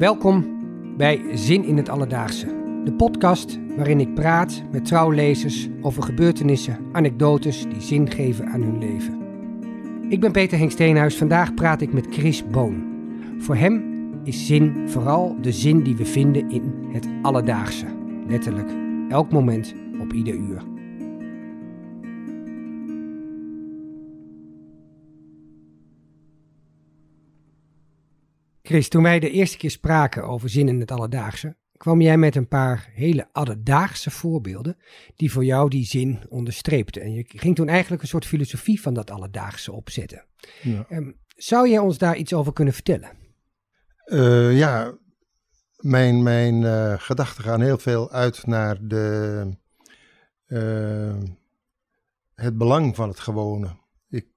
[0.00, 0.58] Welkom
[0.96, 2.46] bij Zin in het Alledaagse.
[2.84, 8.78] De podcast waarin ik praat met trouwlezers over gebeurtenissen, anekdotes die zin geven aan hun
[8.78, 9.18] leven.
[10.08, 11.16] Ik ben Peter Henk Steenhuis.
[11.16, 12.84] Vandaag praat ik met Chris Boon.
[13.38, 13.84] Voor hem
[14.24, 17.86] is zin vooral de zin die we vinden in het alledaagse.
[18.28, 18.70] Letterlijk,
[19.08, 20.62] elk moment op ieder uur.
[28.70, 32.36] Chris, toen wij de eerste keer spraken over zin in het alledaagse, kwam jij met
[32.36, 34.76] een paar hele alledaagse voorbeelden
[35.16, 37.02] die voor jou die zin onderstreepten.
[37.02, 40.24] En je ging toen eigenlijk een soort filosofie van dat alledaagse opzetten.
[40.62, 43.10] Ja, Ehm, zou jij ons daar iets over kunnen vertellen?
[44.04, 44.98] Eh, ja
[45.76, 49.46] mijn, mijn eh, gedachten gaan heel veel uit naar de,
[50.46, 51.18] eh,
[52.34, 53.76] het belang van het gewone.
[54.08, 54.28] Ik,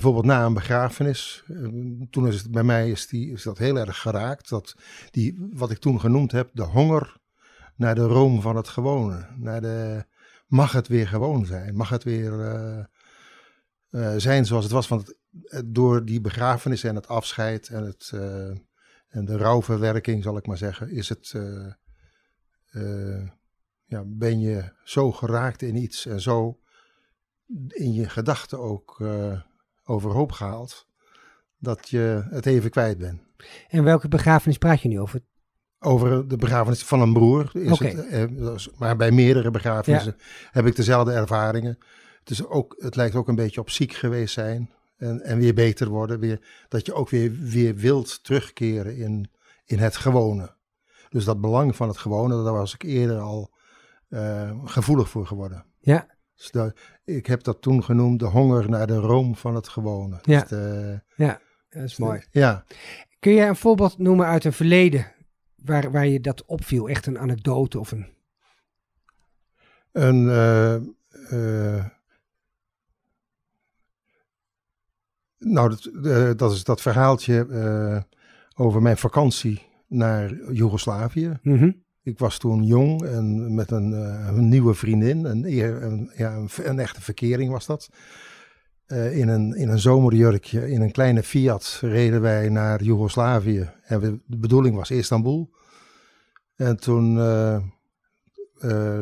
[0.00, 1.56] bijvoorbeeld na een begrafenis, eh,
[2.10, 4.48] toen is het bij mij is, die, is dat heel erg geraakt.
[4.48, 4.76] Dat
[5.10, 7.16] die, wat ik toen genoemd heb, de honger
[7.76, 9.26] naar de room van het gewone.
[9.36, 10.04] Naar de,
[10.46, 11.76] mag het weer gewoon zijn?
[11.76, 12.78] Mag het weer eh,
[13.90, 14.88] eh, zijn zoals het was?
[14.88, 15.18] Want
[15.64, 18.48] door die begrafenis en het afscheid en, het, eh,
[19.08, 21.34] en de rouwverwerking, zal ik maar zeggen, is het,
[23.84, 26.58] ja, ben je zo geraakt in iets en zo
[27.68, 28.98] in je gedachten ook
[29.84, 30.86] overhoop gehaald,
[31.58, 33.20] dat je het even kwijt bent.
[33.68, 35.20] En welke begrafenis praat je nu over?
[35.78, 37.50] Over de begrafenis van een broer.
[37.52, 40.16] Is het, eh, dat is- maar bij meerdere begrafenissen
[40.50, 41.78] heb ik dezelfde ervaringen.
[42.18, 44.70] Het, is ook, het lijkt ook een beetje op ziek geweest zijn.
[44.96, 46.20] En, en weer beter worden.
[46.20, 49.30] Weer, dat je ook weer, weer wilt terugkeren in,
[49.64, 50.54] in het gewone.
[51.08, 53.52] Dus dat belang van het gewone, daar was ik eerder al
[54.08, 55.64] eh, gevoelig voor geworden.
[55.78, 59.68] Ja, Dus dat- ik heb dat toen genoemd de honger naar de room van het
[59.68, 60.18] gewone.
[60.22, 60.40] Ja.
[60.40, 62.22] Dus de- ja, dat is mooi.
[62.30, 62.64] ja.
[63.18, 65.12] Kun jij een voorbeeld noemen uit een verleden
[65.56, 66.88] waar, waar je dat opviel?
[66.88, 68.06] Echt een anekdote of een...
[69.92, 70.74] Een, eh,
[71.30, 71.84] eh,
[75.38, 78.02] nou, dat, eh, dat is dat verhaaltje eh,
[78.64, 81.38] over mijn vakantie naar Joegoslavië.
[81.42, 81.70] Mhm.
[82.04, 85.24] Ik was toen jong en met een, eh, een nieuwe vriendin.
[85.24, 86.10] Een, ja, een,
[86.62, 87.88] een echte verkering was dat.
[88.86, 93.70] Eh, in, een, in een zomerjurkje, in een kleine Fiat, reden wij naar Joegoslavië.
[93.84, 95.50] En de bedoeling was Istanbul.
[96.56, 97.62] En toen eh,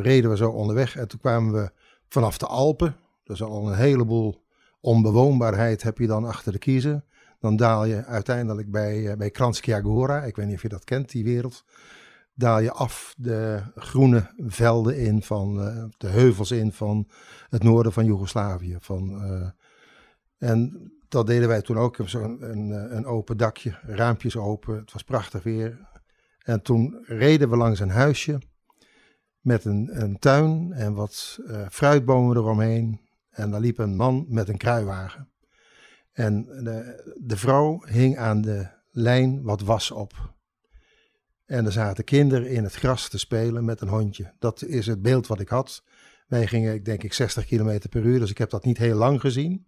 [0.00, 0.96] reden we zo onderweg.
[0.96, 1.70] En toen kwamen we
[2.08, 2.96] vanaf de Alpen.
[3.24, 4.44] Dus al een heleboel
[4.80, 7.04] onbewoonbaarheid heb je dan achter de kiezen.
[7.40, 10.24] Dan daal je uiteindelijk bij, bij Kranjska Gora.
[10.24, 11.64] Ik weet niet of je dat kent, die wereld
[12.42, 17.08] daal je af de groene velden in van eh, de heuvels in van
[17.48, 18.76] het noorden van Joegoslavië.
[18.80, 19.48] Van, eh,
[20.50, 21.98] en dat deden wij toen ook.
[21.98, 24.76] Een, eh, een open dakje, raampjes open.
[24.76, 25.91] Het was prachtig weer.
[26.38, 28.38] En toen reden we langs een huisje
[29.41, 31.38] met een, een tuin en wat
[31.70, 33.00] fruitbomen eromheen.
[33.31, 35.28] En daar liep een man met een kruiwagen.
[36.12, 40.31] En de, de vrouw hing aan de lijn wat was op.
[41.52, 44.32] En er zaten kinderen in het gras te spelen met een hondje.
[44.38, 45.82] Dat is het beeld wat ik had.
[46.26, 48.96] Wij gingen, ik denk ik, 60 km per uur, dus ik heb dat niet heel
[48.96, 49.66] lang gezien.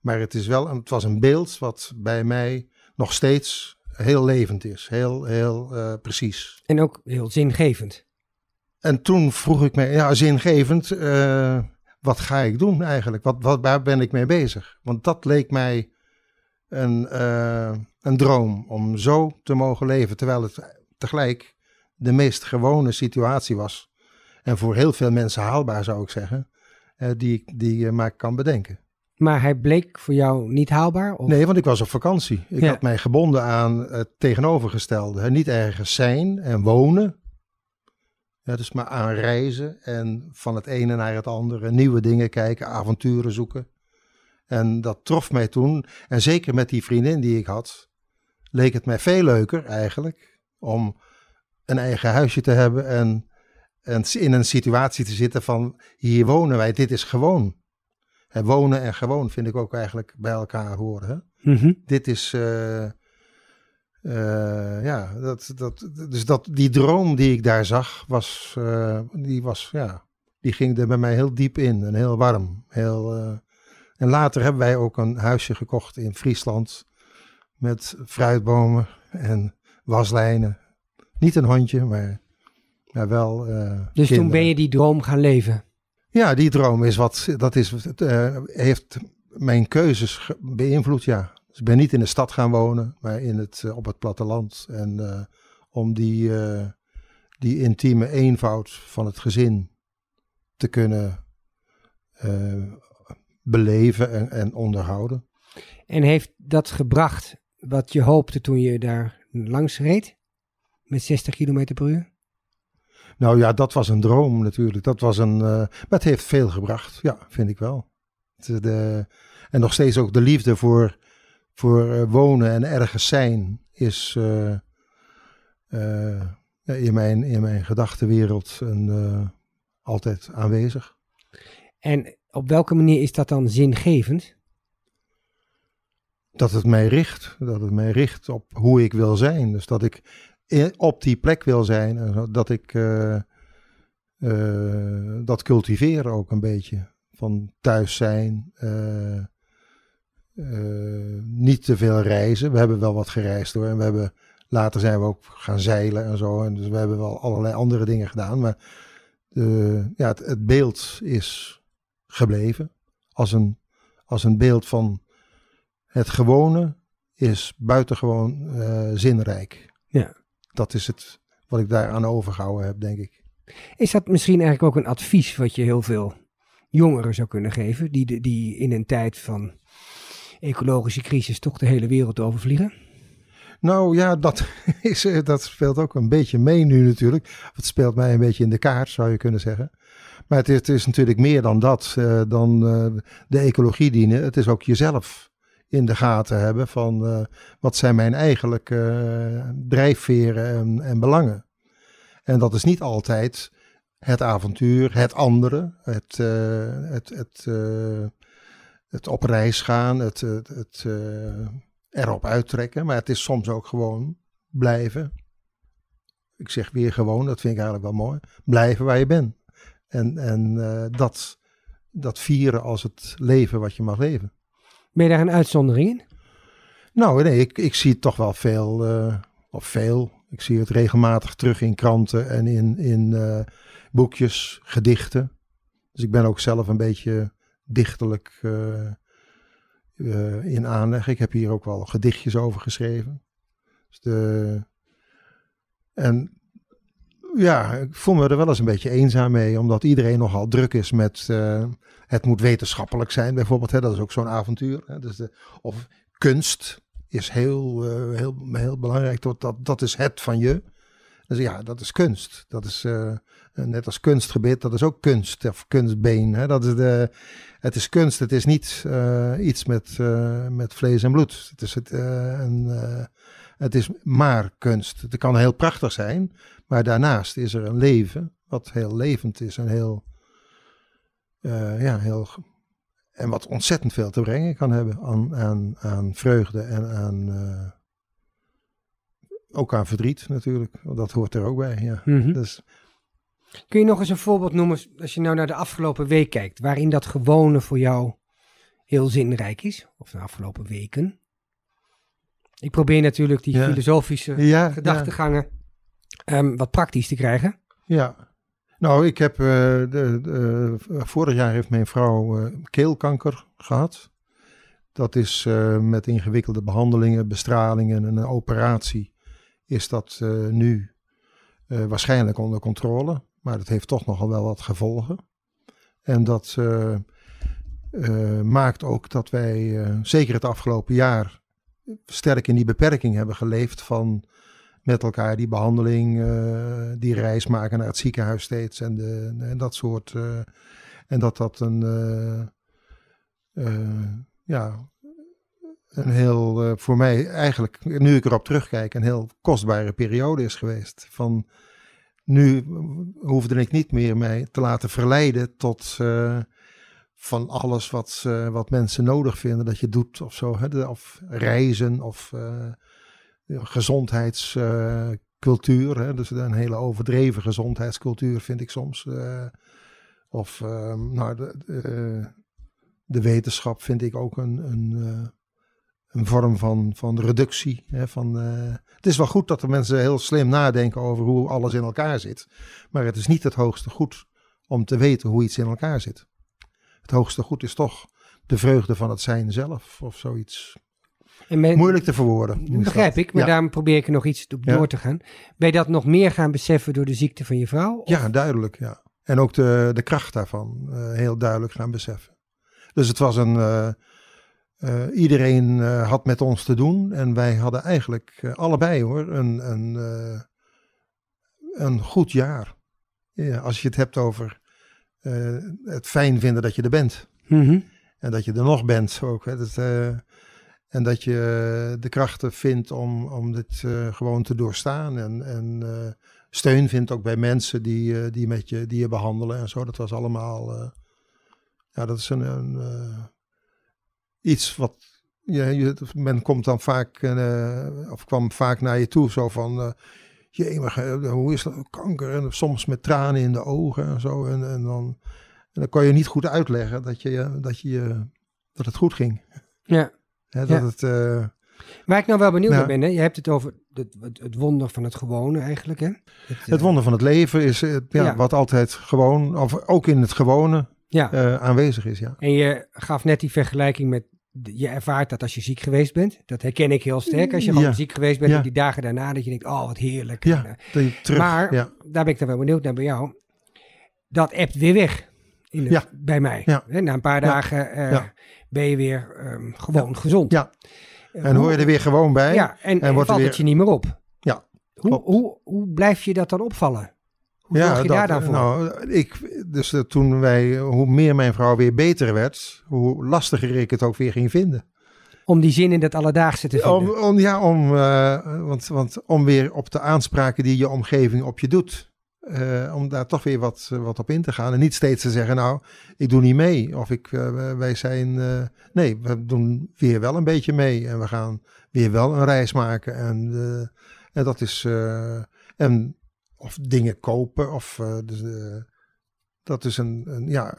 [0.00, 4.64] Maar het, is wel, het was een beeld wat bij mij nog steeds heel levend
[4.64, 4.88] is.
[4.88, 6.62] Heel, heel eh, precies.
[6.66, 8.06] En ook heel zingevend.
[8.78, 11.58] En toen vroeg ik me, ja, zingevend, eh,
[12.00, 13.24] wat ga ik doen eigenlijk?
[13.24, 14.78] Wat, wat, waar ben ik mee bezig?
[14.82, 15.90] Want dat leek mij
[16.68, 21.54] een, eh, een droom om zo te mogen leven, terwijl het tegelijk
[21.94, 23.90] de meest gewone situatie was.
[24.42, 26.48] En voor heel veel mensen haalbaar zou ik zeggen,
[26.96, 28.78] eh, die, die je maar kan bedenken.
[29.16, 31.14] Maar hij bleek voor jou niet haalbaar?
[31.14, 31.28] Of?
[31.28, 32.44] Nee, want ik was op vakantie.
[32.48, 32.68] Ik Ja.
[32.68, 35.30] had mij gebonden aan het tegenovergestelde.
[35.30, 37.16] Niet ergens zijn en wonen.
[38.42, 41.70] Ja, dus maar aan reizen en van het ene naar het andere.
[41.70, 43.66] Nieuwe dingen kijken, avonturen zoeken.
[44.46, 45.84] En dat trof mij toen.
[46.08, 47.88] En zeker met die vriendin die ik had,
[48.50, 50.96] leek het mij veel leuker eigenlijk om
[51.64, 53.28] een eigen huisje te hebben en,
[53.82, 57.56] en in een situatie te zitten van hier wonen wij, dit is gewoon.
[58.28, 61.08] En wonen en gewoon vind ik ook eigenlijk bij elkaar horen.
[61.08, 61.16] Hè?
[61.52, 61.72] Mhm.
[61.84, 62.90] Dit is, eh, eh,
[64.84, 69.68] ja, dat, dat, dus dat, die droom die ik daar zag, was, eh, die was,
[69.72, 70.06] ja,
[70.40, 72.64] die ging er bij mij heel diep in en heel warm.
[72.68, 73.14] Heel,
[73.96, 76.86] en later hebben wij ook een huisje gekocht in Friesland
[77.54, 79.54] met fruitbomen en
[79.88, 80.58] waslijnen.
[81.18, 82.20] Niet een hondje, maar,
[82.90, 83.46] maar wel.
[83.46, 85.64] eh, Dus toen ben je die droom gaan leven.
[86.10, 88.96] Ja, die droom is wat, dat is, eh, heeft
[89.28, 91.32] mijn keuzes beïnvloed, ja.
[91.48, 94.66] Dus ik ben niet in de stad gaan wonen, maar in het, op het platteland.
[94.70, 95.28] En
[95.70, 96.30] om die,
[97.38, 99.70] die intieme eenvoud van het gezin
[100.56, 101.24] te kunnen
[103.42, 105.26] beleven en, en onderhouden.
[105.86, 110.16] En heeft dat gebracht wat je hoopte toen je daar langs reed?
[110.82, 112.12] Met 60 km per uur?
[113.16, 114.84] Nou ja, dat was een droom natuurlijk.
[114.84, 117.86] Dat was een, uh, maar het heeft veel gebracht, ja, vind ik wel.
[118.36, 119.06] De,
[119.50, 120.98] en nog steeds ook de liefde voor,
[121.54, 124.54] voor uh, wonen en ergens zijn is uh,
[126.64, 129.30] in, mijn, in mijn gedachtenwereld een,
[129.82, 130.96] altijd aanwezig.
[131.78, 134.37] En op welke manier is dat dan zingevend?
[136.38, 137.36] Dat het mij richt.
[137.38, 139.52] Dat het mij richt op hoe ik wil zijn.
[139.52, 140.02] Dus dat ik
[140.76, 142.26] op die plek wil zijn.
[142.32, 143.16] Dat ik uh,
[144.18, 146.86] uh, dat cultiveer ook een beetje.
[147.12, 148.52] Van thuis zijn.
[148.60, 149.24] Uh,
[151.24, 152.52] niet te veel reizen.
[152.52, 153.66] We hebben wel wat gereisd hoor.
[153.66, 154.12] En we hebben,
[154.48, 156.42] later zijn we ook gaan zeilen en zo.
[156.42, 158.40] En dus we hebben wel allerlei andere dingen gedaan.
[158.40, 158.56] Maar
[159.96, 161.60] ja, het, het beeld is
[162.06, 162.70] gebleven.
[163.12, 163.58] Als een,
[164.04, 165.00] als een beeld van
[165.98, 166.76] het gewone
[167.14, 169.72] is buitengewoon uh, zinrijk.
[169.86, 170.16] Ja.
[170.52, 173.22] Dat is het wat ik daaraan overgehouden heb, denk ik.
[173.76, 176.14] Is dat misschien eigenlijk ook een advies wat je heel veel
[176.68, 179.52] jongeren zou kunnen geven, die, die in een tijd van
[180.40, 182.72] ecologische crisis toch de hele wereld overvliegen?
[183.60, 184.48] Nou ja, dat,
[184.82, 187.50] is, eh, dat speelt ook een beetje mee nu natuurlijk.
[187.52, 189.70] Het speelt mij een beetje in de kaart, zou je kunnen zeggen.
[190.26, 194.22] Maar het is, het is natuurlijk meer dan dat, uh, dan uh, de ecologie dienen.
[194.22, 195.30] Het is ook jezelf
[195.68, 197.24] in de gaten hebben van uh,
[197.60, 201.46] wat zijn mijn eigenlijke drijfveren en, en, belangen.
[202.24, 203.52] En dat is niet altijd
[203.98, 207.46] het avontuur, het andere, het, het, het,
[208.88, 210.86] het op reis gaan, het, het,
[211.90, 212.86] erop uittrekken.
[212.86, 214.16] Maar het is soms ook gewoon
[214.48, 215.12] blijven.
[216.36, 218.20] Ik zeg weer gewoon, dat vind ik eigenlijk wel mooi.
[218.44, 219.34] Blijven waar je bent.
[219.88, 220.54] En, en
[220.96, 221.38] dat,
[221.90, 224.32] dat vieren als het leven wat je mag leven.
[224.98, 226.02] Ben je daar een uitzondering in?
[226.92, 229.14] Nou, nee, ik, ik zie het toch wel veel, uh,
[229.50, 230.12] of veel.
[230.30, 233.40] Ik zie het regelmatig terug in kranten en in, in uh,
[233.92, 235.32] boekjes, gedichten.
[235.92, 237.32] Dus ik ben ook zelf een beetje
[237.64, 238.40] dichterlijk
[240.42, 241.08] in aanleg.
[241.08, 243.22] Ik heb hier ook wel gedichtjes over geschreven.
[243.88, 244.62] Dus de,
[245.94, 246.37] en
[247.38, 250.74] ja, ik voel me er wel eens een beetje eenzaam mee, omdat iedereen nogal druk
[250.74, 251.64] is met uh,
[252.06, 253.70] het moet wetenschappelijk zijn, bijvoorbeeld.
[253.70, 254.82] Hè, dat is ook zo'n avontuur.
[254.86, 255.22] Hè, dus
[255.60, 255.86] of
[256.18, 259.22] kunst is heel, uh, heel, heel belangrijk.
[259.22, 260.62] Dat, dat, dat is het van je.
[261.26, 262.44] Dus ja, dat is kunst.
[262.48, 263.12] Dat is uh,
[263.52, 266.34] net als kunstgebied, dat is ook kunst of kunstbeen.
[266.34, 266.46] Hè?
[266.46, 267.10] Dat is de,
[267.60, 268.84] het is kunst, het is niet
[269.40, 269.98] iets met,
[270.50, 271.48] met vlees en bloed.
[271.50, 271.90] Het is, het,
[273.58, 275.00] het is maar kunst.
[275.00, 276.32] Het kan heel prachtig zijn,
[276.68, 280.04] maar daarnaast is er een leven wat heel levend is en heel,
[281.40, 282.28] uh, ja, heel.
[283.12, 287.28] En wat ontzettend veel te brengen kan hebben aan, aan, aan vreugde en aan.
[287.28, 287.70] Uh,
[289.50, 290.74] ook aan verdriet natuurlijk.
[290.82, 291.78] Want dat hoort er ook bij.
[291.80, 292.02] Ja.
[292.04, 292.32] Mm -hmm.
[292.32, 292.62] dus,
[293.68, 296.58] Kun je nog eens een voorbeeld noemen, als je nou naar de afgelopen week kijkt,
[296.58, 298.14] waarin dat gewone voor jou
[298.84, 299.86] heel zinrijk is?
[299.98, 301.20] Of de afgelopen weken?
[302.60, 303.68] Ik probeer natuurlijk die Ja.
[303.68, 305.57] filosofische ja, gedachtegangen
[306.28, 307.58] ehm, wat praktisch te krijgen.
[307.84, 308.16] Ja.
[308.78, 309.32] Nou, ik heb.
[309.32, 314.10] eh, de, de, vorig jaar heeft mijn vrouw eh, keelkanker gehad.
[314.92, 319.12] Dat is eh, met ingewikkelde behandelingen, bestralingen en een operatie.
[319.66, 320.90] Is dat eh, nu
[321.66, 323.22] eh, waarschijnlijk onder controle.
[323.40, 325.18] Maar dat heeft toch nogal wel wat gevolgen.
[326.02, 326.94] En dat eh,
[327.90, 331.40] eh, maakt ook dat wij, eh, zeker het afgelopen jaar,
[332.06, 334.24] sterk in die beperking hebben geleefd van
[334.88, 339.58] met elkaar die behandeling, eh, die reis maken naar het ziekenhuis steeds en, de, en
[339.58, 340.12] dat soort.
[340.14, 340.38] eh,
[341.06, 341.82] en dat dat een,
[343.52, 344.08] eh,
[344.42, 344.88] ja,
[345.88, 351.06] een heel, voor mij eigenlijk, nu ik erop terugkijk, een heel kostbare periode is geweest.
[351.10, 351.46] Van
[352.24, 352.64] nu
[353.14, 355.96] hoefde ik niet meer mij te laten verleiden tot
[357.14, 360.58] van alles wat, wat mensen nodig vinden dat je doet of zo.
[360.58, 360.84] Hè?
[360.84, 362.32] Of reizen of
[363.48, 366.16] gezondheidscultuur.
[366.16, 369.06] Dus een hele overdreven gezondheidscultuur vind ik soms.
[369.06, 369.46] eh.
[370.28, 372.22] of eh, nou, de, de,
[373.04, 375.28] de wetenschap vind ik ook een, een, eh,
[376.08, 377.84] een vorm van, van reductie.
[377.86, 378.08] Hè?
[378.08, 381.74] Van, eh, het is wel goed dat de mensen heel slim nadenken over hoe alles
[381.74, 382.46] in elkaar zit.
[382.90, 384.26] Maar het is niet het hoogste goed
[384.66, 386.26] om te weten hoe iets in elkaar zit.
[387.00, 388.06] Het hoogste goed is toch
[388.46, 390.76] de vreugde van het zijn zelf of zoiets.
[391.48, 392.64] Moeilijk te verwoorden.
[392.64, 393.48] Dat begrijp ik, maar Ja.
[393.48, 394.76] daarom probeer ik er nog iets op Ja.
[394.76, 395.18] door te gaan.
[395.56, 397.96] Ben je dat nog meer gaan beseffen door de ziekte van je vrouw?
[397.96, 399.02] Of- Ja, duidelijk, ja.
[399.22, 402.36] En ook de, de kracht daarvan eh, heel duidelijk gaan beseffen.
[402.92, 403.56] Dus het was een...
[403.56, 403.88] eh,
[404.78, 407.12] eh, iedereen had met ons te doen.
[407.12, 409.94] En wij hadden eigenlijk allebei hoor, een, een,
[411.72, 412.74] een goed jaar.
[413.32, 414.60] Ja, als je het hebt over
[415.84, 417.28] het fijn vinden dat je er bent.
[417.46, 417.80] Mhm.
[418.18, 419.44] En dat je er nog bent ook.
[419.44, 419.56] Hè.
[419.56, 419.74] Dat,
[420.88, 425.18] en dat je de krachten vindt om, om dit eh, gewoon te doorstaan.
[425.18, 426.12] En, en eh,
[426.50, 429.84] steun vindt ook bij mensen die, eh, die, met je, die je behandelen en zo.
[429.84, 430.92] Dat was allemaal.
[431.90, 432.40] ja, dat is een.
[432.40, 432.78] een
[434.40, 434.94] iets wat.
[435.42, 437.22] Ja, je, men komt dan vaak.
[438.10, 439.30] of kwam vaak naar je toe.
[439.30, 439.94] Zo van.
[440.50, 440.78] Jee,
[441.28, 441.74] hoe is dat?
[441.90, 442.34] Kanker.
[442.34, 444.46] En soms met tranen in de ogen en zo.
[444.46, 445.18] En, en dan.
[445.72, 448.26] En dan kan je niet goed uitleggen dat, je, dat, je,
[448.72, 449.44] dat het goed ging.
[449.82, 450.17] Ja.
[450.50, 450.84] Hè, dat Ja.
[450.84, 451.46] het, eh,
[452.06, 453.06] Waar ik nou wel benieuwd naar ben, hè?
[453.08, 456.00] je hebt het over het, het, het wonder van het gewone eigenlijk.
[456.00, 456.06] Hè?
[456.06, 458.36] Het, het eh, wonder van het leven is eh, ja, Ja.
[458.36, 462.18] wat altijd gewoon, of ook in het gewone, Ja, aanwezig is.
[462.18, 462.34] Ja.
[462.38, 464.24] en je gaf net die vergelijking met,
[464.62, 466.40] je ervaart dat als je ziek geweest bent.
[466.46, 467.54] Dat herken ik heel sterk.
[467.54, 467.92] Als je gewoon Ja.
[467.92, 470.44] ziek geweest bent, en die dagen daarna, dat je denkt, oh wat heerlijk.
[470.44, 470.76] En,
[471.22, 471.38] terug.
[471.38, 471.90] maar ja.
[472.06, 473.32] daar ben ik dan wel benieuwd naar bij jou.
[474.28, 475.28] Dat appt weer weg.
[475.70, 476.04] In het, Ja.
[476.12, 476.62] Bij mij.
[476.64, 476.84] Ja.
[476.86, 477.46] Na een paar Ja.
[477.52, 478.32] dagen eh, Ja.
[478.68, 480.52] ben je weer ehm, gewoon gezond.
[480.52, 480.70] Ja.
[481.32, 482.54] Eh, En hoor je er weer gewoon bij.
[482.54, 484.20] Ja, en, en wordt valt weer- het je niet meer op.
[484.40, 487.12] Ja, Hoe, hoe, hoe blijf je dat dan opvallen?
[487.60, 488.52] Hoe zorg je dat- daar dan voor?
[488.52, 493.90] Nou, ik, dus toen wij, hoe meer mijn vrouw weer beter werd, hoe lastiger ik
[493.90, 494.84] het ook weer ging vinden.
[495.44, 496.96] Om die zin in dat alledaagse te vinden.
[496.96, 501.42] Om, om, ja, om, eh, want, want om weer op de aanspraken die je omgeving
[501.42, 502.07] op je doet.
[502.48, 504.72] Eh, om daar toch weer wat, eh, wat op in te gaan.
[504.72, 505.80] En niet steeds te zeggen, nou,
[506.16, 506.98] ik doe niet mee.
[506.98, 508.34] Of ik, eh, wij zijn,
[508.92, 511.08] nee, we doen weer wel een beetje mee.
[511.08, 513.14] En we gaan weer wel een reis maken.
[513.14, 513.52] En,
[514.32, 514.86] en dat is,
[515.76, 516.16] en,
[516.56, 517.72] of dingen kopen.
[517.72, 518.42] Of, dus,
[519.62, 520.74] dat is een, een ja,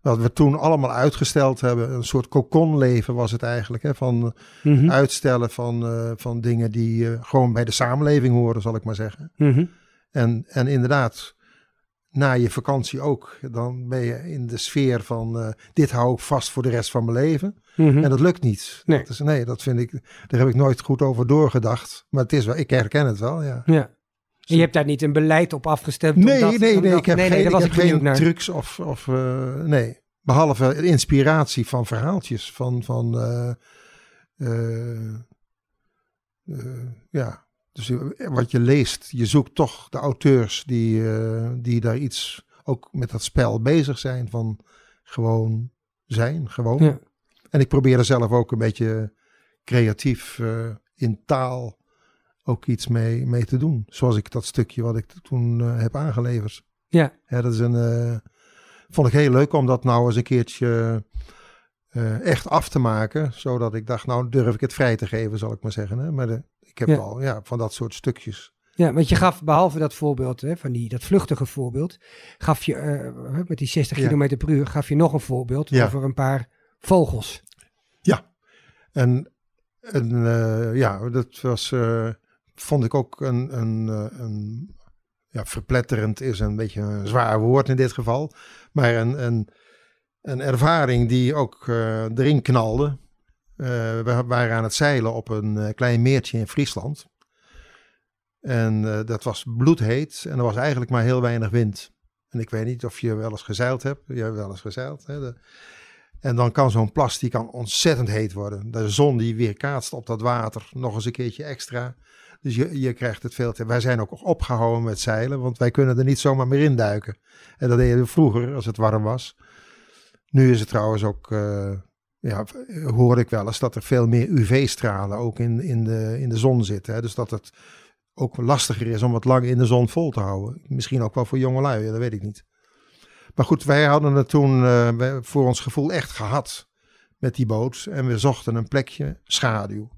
[0.00, 1.90] wat we toen allemaal uitgesteld hebben.
[1.90, 3.82] Een soort kokonleven was het eigenlijk.
[3.82, 5.84] Hè, van Mhm, uitstellen van,
[6.16, 9.32] van dingen die gewoon bij de samenleving horen, zal ik maar zeggen.
[9.36, 9.64] mhm.
[10.14, 11.34] En, en inderdaad,
[12.10, 16.20] na je vakantie ook, dan ben je in de sfeer van eh, dit hou ik
[16.20, 17.62] vast voor de rest van mijn leven.
[17.76, 18.04] Mhm.
[18.04, 18.82] En dat lukt niet.
[18.84, 18.98] Nee.
[18.98, 19.90] Dat is, nee, dat vind ik,
[20.26, 22.06] daar heb ik nooit goed over doorgedacht.
[22.10, 23.62] Maar het is wel, ik herken het wel, ja.
[23.66, 23.90] Ja.
[24.40, 26.16] En je hebt daar niet een beleid op afgestemd?
[26.16, 28.16] Nee, nee, nee, ik heb nee, nee, geen, ik heb benieuwd geen naar.
[28.16, 30.02] trucs of, of eh, nee.
[30.20, 35.14] Behalve inspiratie van verhaaltjes, van, van eh,
[37.10, 37.43] ja.
[37.74, 42.46] Dus je- wat je leest, je zoekt toch de auteurs die, eh, die daar iets
[42.64, 44.58] ook met dat spel bezig zijn van
[45.02, 45.70] gewoon
[46.04, 46.84] zijn, gewoon.
[46.84, 46.98] Ja.
[47.50, 49.12] En ik probeer er zelf ook een beetje
[49.64, 51.78] creatief eh, in taal
[52.42, 53.82] ook iets mee, mee te doen.
[53.86, 56.64] Zoals ik dat stukje wat ik toen eh, heb aangeleverd.
[56.88, 57.12] Ja.
[57.26, 58.16] Ja, dat is een, eh,
[58.88, 61.04] vond ik heel leuk om dat nou eens een keertje
[61.88, 63.32] eh, echt af te maken.
[63.32, 65.98] Zodat ik dacht, nou durf ik het vrij te geven, zal ik maar zeggen.
[65.98, 66.12] Hè?
[66.12, 66.42] Maar de,
[66.74, 66.96] ik heb Ja.
[66.96, 68.52] al ja, van dat soort stukjes.
[68.76, 71.96] Ja, want je gaf behalve dat voorbeeld, hè, van die, dat vluchtige voorbeeld,
[72.38, 74.08] gaf je eh, met die 60 Ja.
[74.08, 75.84] km per uur, gaf je nog een voorbeeld Ja.
[75.86, 77.42] over een paar vogels.
[78.92, 79.32] En,
[79.80, 82.08] en eh, ja, dat was, eh,
[82.54, 83.86] vond ik ook een, een,
[84.22, 84.74] een
[85.28, 88.32] ja, verpletterend is een beetje een zwaar woord in dit geval.
[88.72, 89.48] Maar een, een,
[90.22, 92.98] een ervaring die ook erin knalde.
[93.56, 93.66] Eh,
[94.00, 97.06] we waren aan het zeilen op een eh, klein meertje in Friesland.
[98.40, 101.90] En eh, dat was bloedheet en er was eigenlijk maar heel weinig wind.
[102.28, 104.00] En ik weet niet of je wel eens gezeild hebt.
[104.06, 105.06] Je hebt wel eens gezeild.
[105.06, 105.32] Hè?
[106.20, 108.70] En dan kan zo'n plas die kan ontzettend heet worden.
[108.70, 111.96] De zon die weerkaatst op dat water nog eens een keertje extra.
[112.40, 113.66] Dus je, je krijgt het veel te...
[113.66, 117.18] Wij zijn ook opgehouden met zeilen, want wij kunnen er niet zomaar meer in duiken.
[117.56, 119.36] En dat deden we vroeger als het warm was.
[120.30, 121.30] Nu is het trouwens ook,
[122.28, 122.44] ja,
[122.94, 126.36] hoor ik wel eens dat er veel meer UV-stralen ook in, in, de, in de
[126.36, 126.94] zon zitten.
[126.94, 127.00] Hè?
[127.00, 127.52] Dus dat het
[128.14, 130.62] ook lastiger is om het lang in de zon vol te houden.
[130.66, 132.44] Misschien ook wel voor jongelui, dat weet ik niet.
[133.34, 136.68] Maar goed, wij hadden het toen eh, voor ons gevoel echt gehad
[137.18, 137.86] met die boot.
[137.90, 139.88] En we zochten een plekje schaduw.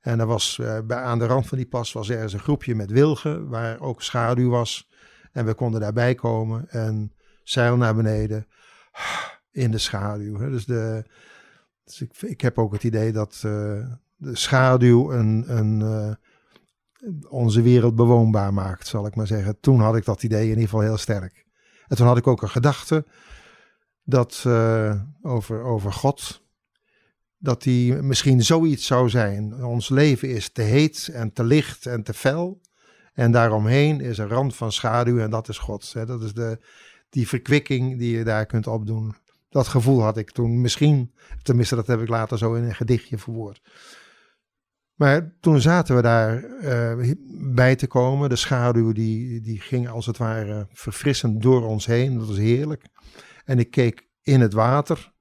[0.00, 2.74] En er was eh, bij, aan de rand van die pas was ergens een groepje
[2.74, 4.88] met wilgen waar ook schaduw was.
[5.32, 8.46] En we konden daarbij komen en zeil naar beneden
[9.50, 10.50] in de schaduw.
[10.50, 11.04] Dus, de,
[11.84, 13.42] dus ik, heb ook het idee dat eh,
[14.16, 16.12] de schaduw een, een, eh,
[17.28, 19.60] onze wereld bewoonbaar maakt, zal ik maar zeggen.
[19.60, 21.46] Toen had ik dat idee in ieder geval heel sterk.
[21.88, 23.04] En toen had ik ook een gedachte
[24.04, 26.42] dat eh, over, over God.
[27.38, 29.64] dat die misschien zoiets zou zijn.
[29.64, 32.60] Ons leven is te heet en te licht en te fel.
[33.12, 35.92] En daaromheen is een rand van schaduw en dat is God.
[35.92, 36.58] Dat is de,
[37.08, 39.14] die verkwikking die je daar kunt opdoen.
[39.54, 43.18] Dat gevoel had ik toen misschien, tenminste dat heb ik later zo in een gedichtje
[43.18, 43.62] verwoord.
[44.94, 47.12] Maar toen zaten we daar uh,
[47.54, 48.28] bij te komen.
[48.28, 52.18] De schaduw die, die ging als het ware verfrissend door ons heen.
[52.18, 52.86] Dat was heerlijk.
[53.44, 55.12] En ik keek in het water.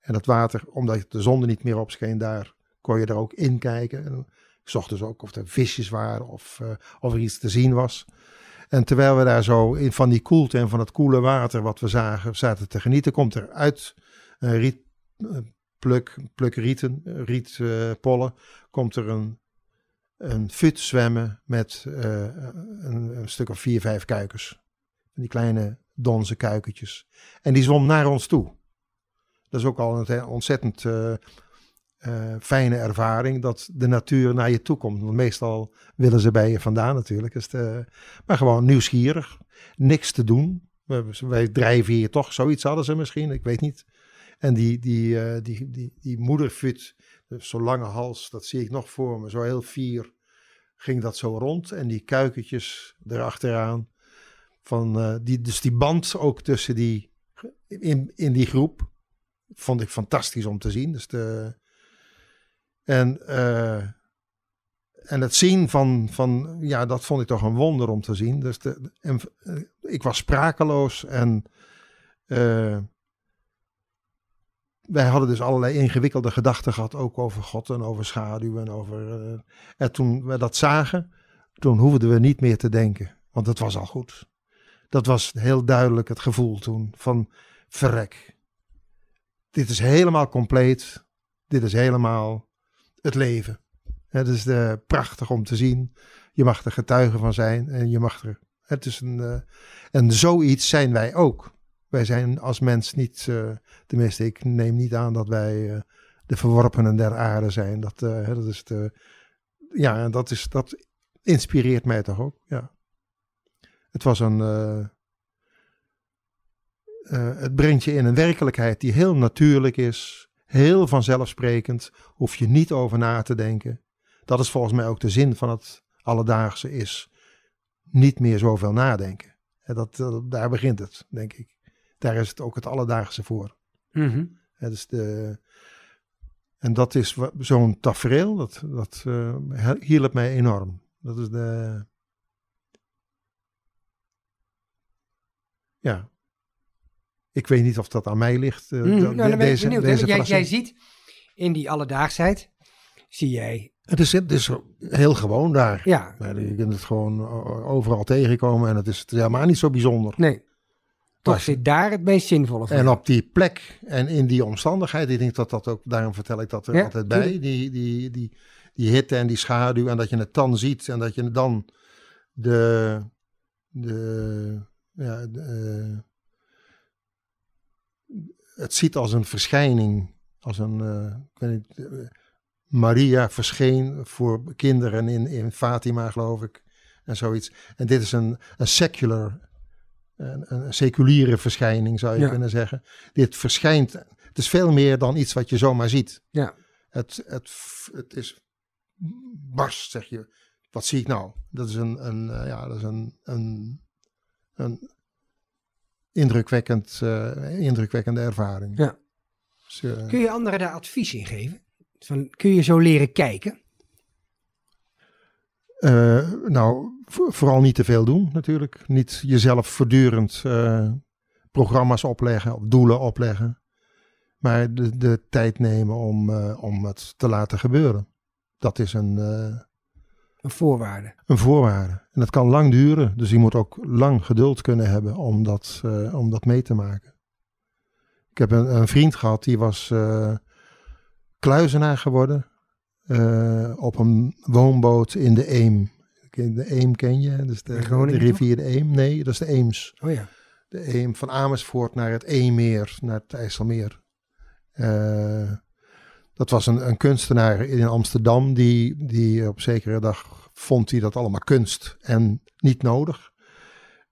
[0.00, 3.16] En dat water, omdat de zon er niet meer op scheen daar, kon je er
[3.16, 4.04] ook in kijken.
[4.04, 4.26] En
[4.62, 6.68] ik zocht dus ook of er visjes waren of, uh,
[7.00, 8.04] of er iets te zien was.
[8.68, 11.80] En terwijl we daar zo in, van die koelte en van het koele water wat
[11.80, 13.94] we zagen, zaten te genieten, komt er uit
[14.38, 14.78] een riet,
[15.78, 18.34] pluk, pluk rieten, rietpollen,
[18.70, 19.38] komt er een,
[20.16, 24.64] een fut zwemmen met een, een, stuk of vier, vijf kuikens.
[25.14, 27.08] Die kleine donze kuikentjes.
[27.42, 28.54] En die zwom naar ons toe.
[29.48, 30.84] Dat is ook al een ontzettend
[32.06, 35.02] uh, fijne ervaring dat de natuur naar je toe komt.
[35.02, 37.34] Want meestal willen ze bij je vandaan natuurlijk.
[37.34, 37.84] Is de,
[38.26, 39.38] maar gewoon nieuwsgierig,
[39.76, 40.68] niks te doen.
[41.20, 43.84] Wij drijven hier toch, zoiets hadden ze misschien, ik weet niet.
[44.38, 46.96] En die, die, uh, die, die, die moederfut,
[47.28, 50.14] zo'n lange hals, dat zie ik nog voor me, zo heel fier
[50.76, 51.72] ging dat zo rond.
[51.72, 53.88] En die kuikentjes erachteraan.
[54.62, 57.10] Van, die, dus die band ook tussen die,
[57.68, 58.90] in, in die groep,
[59.54, 60.92] vond ik fantastisch om te zien.
[60.92, 61.54] Dus de,
[62.86, 63.76] en, uh,
[65.02, 68.40] en het zien van, van, ja, dat vond ik toch een wonder om te zien.
[68.40, 71.44] Dus de, en, uh, ik was sprakeloos en
[72.26, 72.78] uh,
[74.80, 79.44] wij hadden dus allerlei ingewikkelde gedachten gehad, ook over God en over schaduw en over.
[79.76, 81.12] en toen we dat zagen,
[81.52, 84.28] toen hoefden we niet meer te denken, want het was al goed.
[84.88, 87.28] Dat was heel duidelijk het gevoel toen van
[87.68, 88.36] verrek.
[89.50, 91.04] Dit is helemaal compleet.
[91.46, 92.46] Dit is helemaal
[93.06, 93.60] het leven.
[94.08, 95.94] Het is uh, prachtig om te zien.
[96.32, 98.38] Je mag er getuige van zijn en je mag er.
[98.62, 99.40] Het is een, uh,
[99.90, 101.54] en zoiets zijn wij ook.
[101.88, 103.50] Wij zijn als mens niet, uh,
[103.86, 105.82] tenminste, ik neem niet aan dat wij
[106.26, 107.80] de verworpenen der aarde zijn.
[107.80, 108.92] Dat, dat is de,
[109.72, 110.86] ja, dat, is, dat
[111.22, 112.40] inspireert mij toch ook.
[112.46, 112.70] Ja.
[113.90, 114.38] Het was een.
[117.38, 122.72] het brengt je in een werkelijkheid die heel natuurlijk is, Heel vanzelfsprekend, hoef je niet
[122.72, 123.80] over na te denken.
[124.24, 127.10] Dat is volgens mij ook de zin van het alledaagse is
[127.82, 129.34] niet meer zoveel nadenken.
[129.64, 131.56] Dat, dat, daar begint het, denk ik.
[131.98, 133.56] Daar is het ook het alledaagse voor.
[133.92, 134.38] Mm -hmm.
[134.58, 135.38] dus de,
[136.58, 140.80] en dat is zo'n tafereel, dat, dat uh, hielp mij enorm.
[140.98, 141.84] Dat is de.
[145.78, 146.08] Ja,
[147.36, 148.70] ik weet niet of dat aan mij ligt.
[148.70, 150.74] Uh, mm, nou, dan deze, benieuwd, deze jij, jij, ziet
[151.34, 152.50] in die alledaagsheid,
[153.08, 153.72] zie jij...
[153.82, 155.80] Het is, het is heel gewoon daar.
[155.84, 156.14] Ja.
[156.18, 157.28] Je kunt het gewoon
[157.64, 160.14] overal tegenkomen en het is, helemaal niet zo bijzonder.
[160.16, 160.42] Nee.
[161.22, 162.76] Toch zit daar het meest zinvolle voor.
[162.76, 166.40] En op die plek en in die omstandigheid, ik denk dat dat ook, daarom vertel
[166.40, 168.32] ik dat er ja, altijd bij, die, die, die,
[168.74, 171.68] die hitte en die schaduw en dat je het dan ziet en dat je dan
[172.32, 173.00] de,
[173.68, 174.60] de,
[174.92, 175.98] ja, de, uh,
[178.56, 182.08] het ziet als een verschijning, als een, uh, ik weet niet, uh,
[182.66, 186.62] Maria verscheen voor kinderen in, in Fatima, geloof ik,
[187.04, 187.52] en zoiets.
[187.76, 189.38] En dit is een, een secular,
[190.16, 192.28] een, een seculiere verschijning, zou je ja.
[192.28, 192.82] kunnen zeggen.
[193.12, 196.22] Dit verschijnt, het is veel meer dan iets wat je zomaar ziet.
[196.30, 196.54] Ja.
[196.88, 197.50] Het, het,
[197.92, 198.40] het is
[199.54, 200.34] barst, zeg je.
[200.70, 201.32] Wat zie ik nou?
[201.50, 203.80] Dat is een, een uh, ja, dat is een, een,
[204.54, 204.90] een
[206.16, 208.78] indrukwekkend, uh, indrukwekkende ervaring.
[208.78, 208.98] Ja.
[209.64, 211.60] Dus, uh, kun je anderen daar advies in geven?
[211.98, 213.60] Van, kun je zo leren kijken?
[215.80, 218.88] Uh, nou, vooral niet te veel doen natuurlijk.
[218.88, 220.42] Niet jezelf voortdurend
[221.50, 223.60] programma's opleggen of doelen opleggen.
[224.38, 228.08] Maar de, de tijd nemen om, om het te laten gebeuren.
[228.58, 229.18] Dat is een,
[230.46, 231.14] een voorwaarde.
[231.26, 231.92] Een voorwaarde.
[231.92, 233.12] En dat kan lang duren.
[233.16, 236.74] Dus je moet ook lang geduld kunnen hebben om dat, uh, om dat mee te
[236.74, 237.14] maken.
[238.30, 240.34] Ik heb een, een vriend gehad die was uh,
[241.38, 242.46] kluizenaar geworden.
[243.06, 245.90] Uh, op een woonboot in de Eem.
[246.30, 247.44] De Eem ken je?
[247.44, 248.90] Dus de, de rivier de Eem.
[248.90, 249.94] Nee, dat is de Eems.
[250.02, 250.28] Oh ja.
[250.68, 254.00] De Eem van Amersfoort naar het Eemmeer, naar het IJsselmeer.
[256.36, 261.16] Dat was een, een, kunstenaar in Amsterdam die, die op zekere dag vond hij dat
[261.16, 263.30] allemaal kunst en niet nodig.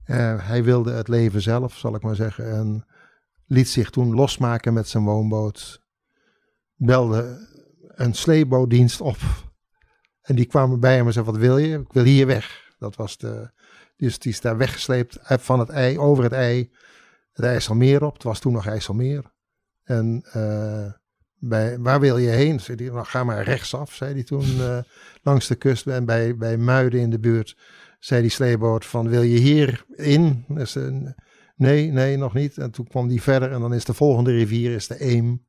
[0.07, 2.87] Uh, hij wilde het leven zelf, zal ik maar zeggen, en
[3.47, 5.83] liet zich toen losmaken met zijn woonboot.
[6.75, 7.49] Belde
[7.87, 9.19] een sleepbootdienst op.
[10.23, 11.79] En die kwamen bij hem en zeiden, wat wil je?
[11.79, 12.75] Ik wil hier weg.
[12.79, 13.51] Dat was de,
[13.97, 16.73] dus die is daar weggesleept van het ei, over het ei,
[17.33, 18.13] het IJsselmeer op.
[18.13, 19.33] Het was toen nog IJsselmeer.
[19.83, 20.93] En uh,
[21.49, 22.61] bij, waar wil je heen?
[22.61, 24.79] Zei die, nou, ga maar rechtsaf, zei hij toen, uh,
[25.23, 25.87] langs de kust.
[25.87, 27.57] En bij, bij Muiden in de buurt
[27.99, 30.45] zei die sleeboot van, wil je hier in?
[30.49, 31.09] Dus, uh,
[31.57, 32.59] nee, nee, nog niet.
[32.59, 35.47] En toen kwam die verder en dan is de volgende rivier is de Eem.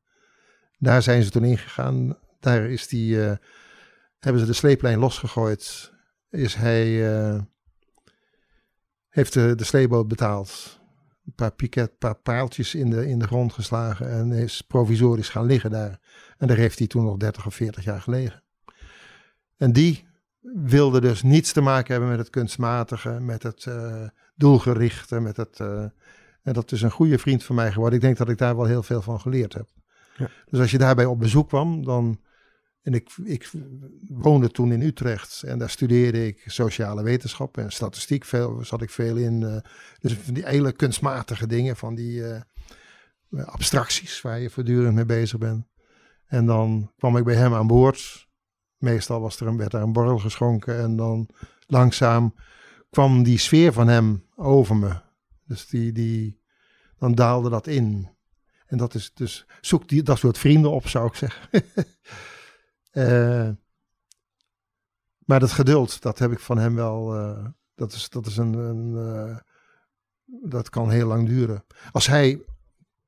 [0.78, 2.18] Daar zijn ze toen ingegaan.
[2.40, 3.32] Daar is die, uh,
[4.18, 5.92] hebben ze de sleeplijn losgegooid.
[6.30, 7.40] Is hij, uh,
[9.08, 10.75] heeft de, de sleeboot betaald.
[11.26, 14.10] Een paar piket, een paar paaltjes in de, in de grond geslagen.
[14.10, 16.00] En is provisorisch gaan liggen daar.
[16.38, 18.42] En daar heeft hij toen nog 30 of 40 jaar gelegen.
[19.56, 20.06] En die
[20.40, 25.60] wilde dus niets te maken hebben met het kunstmatige, met het uh, doelgerichte, met het.
[25.60, 27.98] en dat is een goede vriend van mij geworden.
[27.98, 29.68] Ik denk dat ik daar wel heel veel van geleerd heb.
[30.16, 30.28] Ja.
[30.50, 32.20] Dus als je daarbij op bezoek kwam, dan.
[32.86, 33.50] En ik, ik
[34.08, 38.24] woonde toen in Utrecht en daar studeerde ik sociale wetenschappen en statistiek.
[38.24, 39.40] Veel, zat ik veel in.
[39.40, 39.56] Uh,
[40.00, 42.20] dus van die hele kunstmatige dingen, van die
[43.30, 45.66] uh, abstracties waar je voortdurend mee bezig bent.
[46.26, 48.28] En dan kwam ik bij hem aan boord.
[48.76, 51.28] Meestal was er een, werd er een borrel geschonken en dan
[51.66, 52.34] langzaam
[52.90, 55.00] kwam die sfeer van hem over me.
[55.44, 56.40] Dus die, die,
[56.98, 58.08] dan daalde dat in.
[58.66, 61.48] En dat is dus, zoek die, dat soort vrienden op, zou ik zeggen.
[62.96, 63.48] uh,
[65.18, 68.54] maar dat geduld, dat heb ik van hem wel, uh, dat is, dat is een,
[68.54, 69.36] een uh,
[70.50, 71.64] dat kan heel lang duren.
[71.92, 72.42] Als hij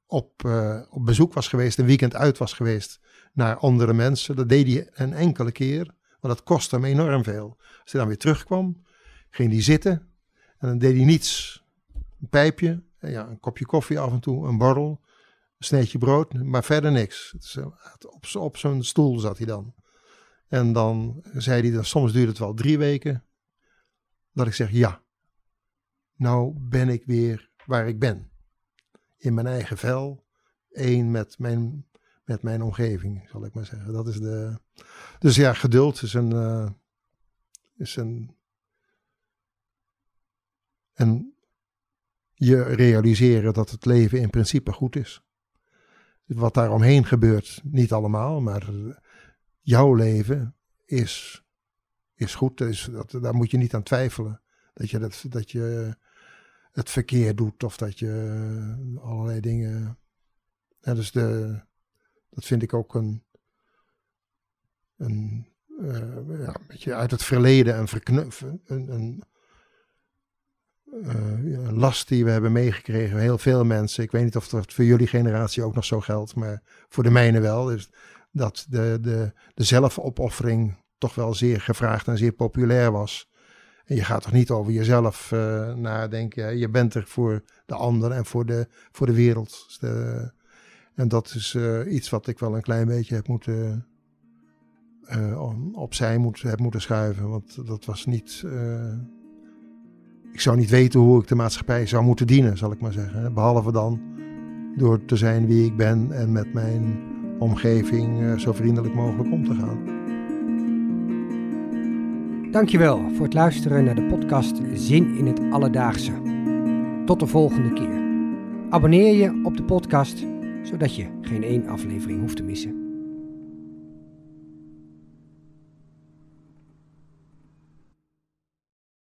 [0.07, 0.45] op,
[0.91, 3.01] op bezoek was geweest, een weekend uit was geweest
[3.33, 7.57] naar andere mensen, dat deed hij een enkele keer, maar dat kostte hem enorm veel.
[7.59, 8.83] Als hij dan weer terugkwam,
[9.31, 9.93] ging hij zitten
[10.59, 11.63] en dan deed hij niets.
[12.21, 15.01] Een pijpje, ja, een kopje koffie af en toe, een borrel
[15.59, 17.35] een sneetje brood, maar verder niks.
[18.09, 19.75] Op, op zo'n stoel zat hij dan.
[20.49, 23.25] En dan zei hij, dan, soms duurde het wel drie weken,
[24.33, 25.03] dat ik zeg, ja,
[26.15, 28.31] nou ben ik weer waar ik ben.
[29.17, 30.27] In mijn eigen vel,
[30.71, 31.87] één met mijn,
[32.25, 33.93] met mijn omgeving, zal ik maar zeggen.
[33.93, 34.61] Dat is de,
[35.19, 36.71] dus ja, geduld is een, uh,
[37.77, 38.37] is een,
[40.95, 41.35] en
[42.35, 45.23] je realiseren dat het leven in principe goed is
[46.29, 48.69] wat daar omheen gebeurt, niet allemaal, maar
[49.61, 51.45] jouw leven is,
[52.15, 52.61] is goed.
[52.61, 54.41] Is, dat, daar moet je niet aan twijfelen.
[54.75, 55.97] Dat je, dat, dat je
[56.73, 59.99] het verkeer doet of dat je allerlei dingen.
[60.81, 61.61] Ja, dus de,
[62.31, 63.25] dat vind ik ook een,
[64.97, 65.49] een,
[65.81, 65.99] uh,
[66.39, 69.25] ja, een beetje uit het verleden een, verknuffen, een, een
[71.03, 73.19] uh, last die we hebben meegekregen.
[73.19, 74.03] Heel veel mensen.
[74.03, 77.11] Ik weet niet of dat voor jullie generatie ook nog zo geldt, maar voor de
[77.11, 77.65] mijne wel.
[77.65, 77.91] Dus
[78.33, 79.33] dat de, de,
[79.65, 83.31] zelfopoffering toch wel zeer gevraagd en zeer populair was.
[83.85, 86.59] En je gaat toch niet over jezelf uh, nadenken.
[86.59, 89.65] Je bent er voor de ander en voor de, voor de wereld.
[89.67, 89.91] Dus
[90.95, 93.87] en dat is uh, iets wat ik wel een klein beetje heb moeten
[95.73, 97.29] opzij moet, heb moeten schuiven.
[97.29, 98.45] Want dat was niet
[100.33, 103.35] ik zou niet weten hoe ik de maatschappij zou moeten dienen, zal ik maar zeggen.
[103.35, 104.01] Behalve dan
[104.77, 106.99] door te zijn wie ik ben en met mijn
[107.39, 109.97] omgeving uh, zo vriendelijk mogelijk om te gaan.
[112.51, 116.13] Dankjewel voor het luisteren naar de podcast Zin in het Alledaagse.
[117.05, 118.07] Tot de volgende keer.
[118.71, 120.27] Abonneer je op de podcast,
[120.63, 122.78] zodat je geen één aflevering hoeft te missen.